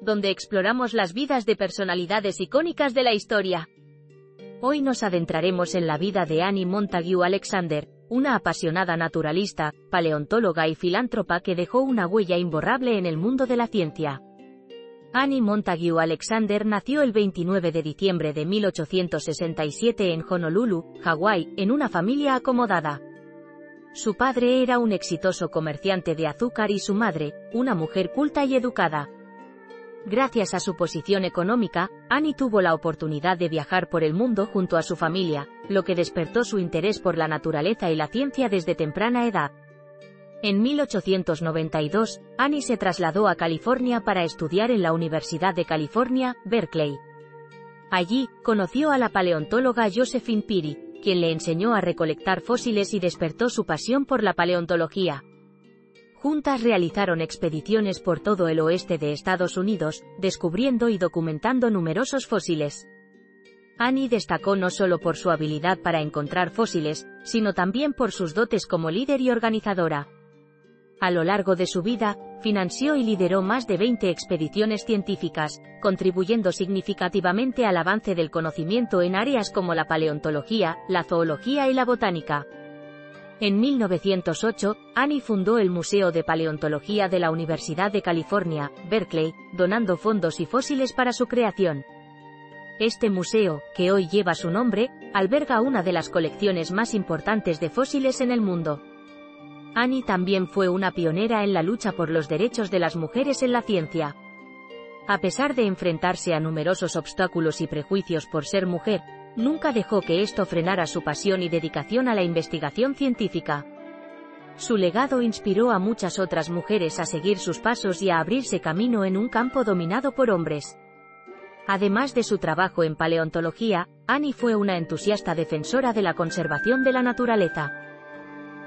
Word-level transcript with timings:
donde 0.00 0.30
exploramos 0.30 0.94
las 0.94 1.12
vidas 1.12 1.46
de 1.46 1.56
personalidades 1.56 2.40
icónicas 2.40 2.94
de 2.94 3.02
la 3.02 3.14
historia. 3.14 3.68
Hoy 4.60 4.80
nos 4.80 5.02
adentraremos 5.02 5.74
en 5.74 5.86
la 5.86 5.98
vida 5.98 6.24
de 6.24 6.42
Annie 6.42 6.66
Montague 6.66 7.14
Alexander, 7.22 7.88
una 8.08 8.34
apasionada 8.34 8.96
naturalista, 8.96 9.72
paleontóloga 9.90 10.68
y 10.68 10.74
filántropa 10.74 11.40
que 11.40 11.54
dejó 11.54 11.80
una 11.80 12.06
huella 12.06 12.38
imborrable 12.38 12.98
en 12.98 13.06
el 13.06 13.16
mundo 13.16 13.46
de 13.46 13.56
la 13.56 13.66
ciencia. 13.66 14.22
Annie 15.12 15.40
Montague 15.40 15.92
Alexander 15.98 16.66
nació 16.66 17.02
el 17.02 17.12
29 17.12 17.72
de 17.72 17.82
diciembre 17.82 18.32
de 18.32 18.44
1867 18.44 20.12
en 20.12 20.24
Honolulu, 20.28 20.84
Hawái, 21.02 21.54
en 21.56 21.70
una 21.70 21.88
familia 21.88 22.34
acomodada. 22.34 23.00
Su 23.94 24.14
padre 24.14 24.62
era 24.62 24.78
un 24.78 24.92
exitoso 24.92 25.48
comerciante 25.48 26.14
de 26.14 26.26
azúcar 26.26 26.70
y 26.70 26.78
su 26.80 26.94
madre, 26.94 27.32
una 27.54 27.74
mujer 27.74 28.12
culta 28.12 28.44
y 28.44 28.54
educada. 28.54 29.08
Gracias 30.08 30.54
a 30.54 30.60
su 30.60 30.76
posición 30.76 31.24
económica, 31.24 31.90
Annie 32.08 32.32
tuvo 32.32 32.60
la 32.60 32.74
oportunidad 32.74 33.36
de 33.36 33.48
viajar 33.48 33.88
por 33.88 34.04
el 34.04 34.14
mundo 34.14 34.46
junto 34.46 34.76
a 34.76 34.82
su 34.82 34.94
familia, 34.94 35.48
lo 35.68 35.82
que 35.82 35.96
despertó 35.96 36.44
su 36.44 36.60
interés 36.60 37.00
por 37.00 37.18
la 37.18 37.26
naturaleza 37.26 37.90
y 37.90 37.96
la 37.96 38.06
ciencia 38.06 38.48
desde 38.48 38.76
temprana 38.76 39.26
edad. 39.26 39.50
En 40.44 40.62
1892, 40.62 42.20
Annie 42.38 42.62
se 42.62 42.76
trasladó 42.76 43.26
a 43.26 43.34
California 43.34 44.02
para 44.02 44.22
estudiar 44.22 44.70
en 44.70 44.82
la 44.82 44.92
Universidad 44.92 45.56
de 45.56 45.64
California, 45.64 46.36
Berkeley. 46.44 46.96
Allí, 47.90 48.28
conoció 48.44 48.92
a 48.92 48.98
la 48.98 49.08
paleontóloga 49.08 49.88
Josephine 49.92 50.42
Peary, 50.42 50.78
quien 51.02 51.20
le 51.20 51.32
enseñó 51.32 51.74
a 51.74 51.80
recolectar 51.80 52.42
fósiles 52.42 52.94
y 52.94 53.00
despertó 53.00 53.48
su 53.48 53.66
pasión 53.66 54.06
por 54.06 54.22
la 54.22 54.34
paleontología. 54.34 55.24
Juntas 56.26 56.60
realizaron 56.60 57.20
expediciones 57.20 58.00
por 58.00 58.18
todo 58.18 58.48
el 58.48 58.58
oeste 58.58 58.98
de 58.98 59.12
Estados 59.12 59.56
Unidos, 59.56 60.02
descubriendo 60.18 60.88
y 60.88 60.98
documentando 60.98 61.70
numerosos 61.70 62.26
fósiles. 62.26 62.88
Annie 63.78 64.08
destacó 64.08 64.56
no 64.56 64.70
solo 64.70 64.98
por 64.98 65.16
su 65.16 65.30
habilidad 65.30 65.78
para 65.78 66.00
encontrar 66.00 66.50
fósiles, 66.50 67.06
sino 67.22 67.54
también 67.54 67.92
por 67.92 68.10
sus 68.10 68.34
dotes 68.34 68.66
como 68.66 68.90
líder 68.90 69.20
y 69.20 69.30
organizadora. 69.30 70.08
A 71.00 71.12
lo 71.12 71.22
largo 71.22 71.54
de 71.54 71.68
su 71.68 71.82
vida, 71.82 72.16
financió 72.40 72.96
y 72.96 73.04
lideró 73.04 73.40
más 73.40 73.68
de 73.68 73.76
20 73.76 74.10
expediciones 74.10 74.84
científicas, 74.84 75.62
contribuyendo 75.80 76.50
significativamente 76.50 77.66
al 77.66 77.76
avance 77.76 78.16
del 78.16 78.32
conocimiento 78.32 79.00
en 79.00 79.14
áreas 79.14 79.52
como 79.52 79.74
la 79.74 79.86
paleontología, 79.86 80.76
la 80.88 81.04
zoología 81.04 81.70
y 81.70 81.72
la 81.72 81.84
botánica. 81.84 82.48
En 83.38 83.60
1908, 83.60 84.76
Annie 84.94 85.20
fundó 85.20 85.58
el 85.58 85.68
Museo 85.68 86.10
de 86.10 86.24
Paleontología 86.24 87.08
de 87.08 87.18
la 87.18 87.30
Universidad 87.30 87.92
de 87.92 88.00
California, 88.00 88.72
Berkeley, 88.88 89.34
donando 89.52 89.98
fondos 89.98 90.40
y 90.40 90.46
fósiles 90.46 90.94
para 90.94 91.12
su 91.12 91.26
creación. 91.26 91.84
Este 92.78 93.10
museo, 93.10 93.60
que 93.74 93.92
hoy 93.92 94.08
lleva 94.08 94.34
su 94.34 94.50
nombre, 94.50 94.90
alberga 95.12 95.60
una 95.60 95.82
de 95.82 95.92
las 95.92 96.08
colecciones 96.08 96.72
más 96.72 96.94
importantes 96.94 97.60
de 97.60 97.68
fósiles 97.68 98.22
en 98.22 98.30
el 98.30 98.40
mundo. 98.40 98.82
Annie 99.74 100.02
también 100.02 100.48
fue 100.48 100.70
una 100.70 100.92
pionera 100.92 101.44
en 101.44 101.52
la 101.52 101.62
lucha 101.62 101.92
por 101.92 102.08
los 102.08 102.28
derechos 102.28 102.70
de 102.70 102.78
las 102.78 102.96
mujeres 102.96 103.42
en 103.42 103.52
la 103.52 103.60
ciencia. 103.60 104.16
A 105.06 105.18
pesar 105.18 105.54
de 105.54 105.66
enfrentarse 105.66 106.32
a 106.32 106.40
numerosos 106.40 106.96
obstáculos 106.96 107.60
y 107.60 107.66
prejuicios 107.66 108.24
por 108.24 108.46
ser 108.46 108.66
mujer, 108.66 109.02
nunca 109.36 109.72
dejó 109.72 110.00
que 110.00 110.22
esto 110.22 110.46
frenara 110.46 110.86
su 110.86 111.02
pasión 111.02 111.42
y 111.42 111.48
dedicación 111.48 112.08
a 112.08 112.14
la 112.14 112.22
investigación 112.22 112.94
científica. 112.94 113.64
Su 114.56 114.76
legado 114.76 115.20
inspiró 115.20 115.70
a 115.70 115.78
muchas 115.78 116.18
otras 116.18 116.48
mujeres 116.48 116.98
a 116.98 117.04
seguir 117.04 117.38
sus 117.38 117.58
pasos 117.58 118.00
y 118.00 118.10
a 118.10 118.18
abrirse 118.18 118.60
camino 118.60 119.04
en 119.04 119.16
un 119.16 119.28
campo 119.28 119.64
dominado 119.64 120.12
por 120.12 120.30
hombres. 120.30 120.78
Además 121.66 122.14
de 122.14 122.22
su 122.22 122.38
trabajo 122.38 122.82
en 122.82 122.96
paleontología, 122.96 123.88
Annie 124.06 124.32
fue 124.32 124.54
una 124.54 124.78
entusiasta 124.78 125.34
defensora 125.34 125.92
de 125.92 126.02
la 126.02 126.14
conservación 126.14 126.84
de 126.84 126.92
la 126.92 127.02
naturaleza. 127.02 127.72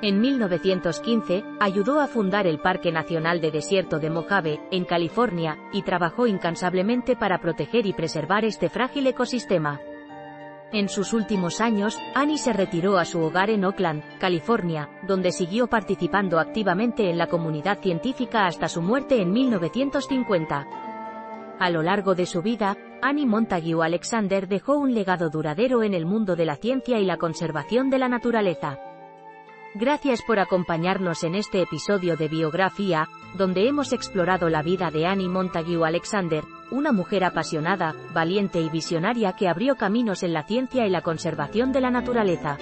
En 0.02 0.22
1915, 0.22 1.44
ayudó 1.59 2.00
a 2.00 2.08
fundar 2.08 2.46
el 2.46 2.59
Parque 2.59 2.91
Nacional 2.91 3.41
de 3.41 3.52
Desierto 3.52 4.00
de 4.00 4.09
Mojave, 4.09 4.62
en 4.72 4.85
California, 4.85 5.58
y 5.74 5.81
trabajó 5.81 6.28
incansablemente 6.28 7.16
para 7.16 7.40
proteger 7.40 7.85
y 7.85 7.94
preservar 7.94 8.46
este 8.46 8.69
frágil 8.69 9.08
ecosistema. 9.08 9.81
En 10.72 10.88
sus 10.88 11.13
últimos 11.13 11.62
años, 11.62 11.97
Annie 12.13 12.38
se 12.38 12.53
retiró 12.53 13.00
a 13.00 13.06
su 13.06 13.19
hogar 13.22 13.50
en 13.50 13.66
Oakland, 13.66 14.03
California, 14.19 14.88
donde 15.07 15.31
siguió 15.31 15.66
participando 15.66 16.40
activamente 16.40 17.09
en 17.09 17.18
la 17.18 17.25
comunidad 17.25 17.80
científica 17.80 18.46
hasta 18.46 18.68
su 18.68 18.84
muerte 18.84 19.19
en 19.19 19.31
1950. 19.31 20.68
A 21.59 21.69
lo 21.72 21.81
largo 21.81 22.13
de 22.13 22.28
su 22.28 22.44
vida, 22.44 22.78
Annie 23.02 23.25
Montague 23.25 23.74
Alexander 23.81 24.47
dejó 24.47 24.78
un 24.78 24.94
legado 24.94 25.31
duradero 25.31 25.81
en 25.81 25.96
el 25.96 26.06
mundo 26.06 26.35
de 26.35 26.46
la 26.46 26.56
ciencia 26.56 27.00
y 27.00 27.06
la 27.06 27.18
conservación 27.18 27.90
de 27.90 27.97
la 27.97 28.08
naturaleza. 28.08 28.78
Gracias 29.75 30.24
por 30.24 30.40
acompañarnos 30.40 31.24
en 31.24 31.35
este 31.35 31.62
episodio 31.62 32.18
de 32.18 32.28
Biografía, 32.28 33.07
donde 33.35 33.68
hemos 33.68 33.94
explorado 33.94 34.50
la 34.50 34.63
vida 34.63 34.90
de 34.90 35.06
Annie 35.06 35.30
Montague 35.30 35.78
Alexander, 35.85 36.44
una 36.72 36.91
mujer 36.91 37.24
apasionada, 37.24 37.94
valiente 38.12 38.59
y 38.59 38.69
visionaria 38.69 39.34
que 39.34 39.47
abrió 39.47 39.75
caminos 39.75 40.24
en 40.24 40.34
la 40.34 40.44
ciencia 40.44 40.88
y 40.88 40.90
la 40.90 41.02
conservación 41.02 41.72
de 41.72 41.81
la 41.81 41.91
naturaleza. 41.91 42.58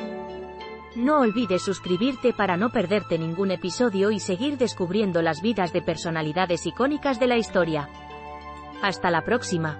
No 0.97 1.21
olvides 1.21 1.61
suscribirte 1.61 2.33
para 2.33 2.57
no 2.57 2.71
perderte 2.71 3.17
ningún 3.17 3.51
episodio 3.51 4.11
y 4.11 4.19
seguir 4.19 4.57
descubriendo 4.57 5.21
las 5.21 5.41
vidas 5.41 5.71
de 5.71 5.81
personalidades 5.81 6.65
icónicas 6.65 7.19
de 7.21 7.27
la 7.27 7.37
historia. 7.37 7.87
Hasta 8.81 9.11
la 9.11 9.21
próxima. 9.21 9.79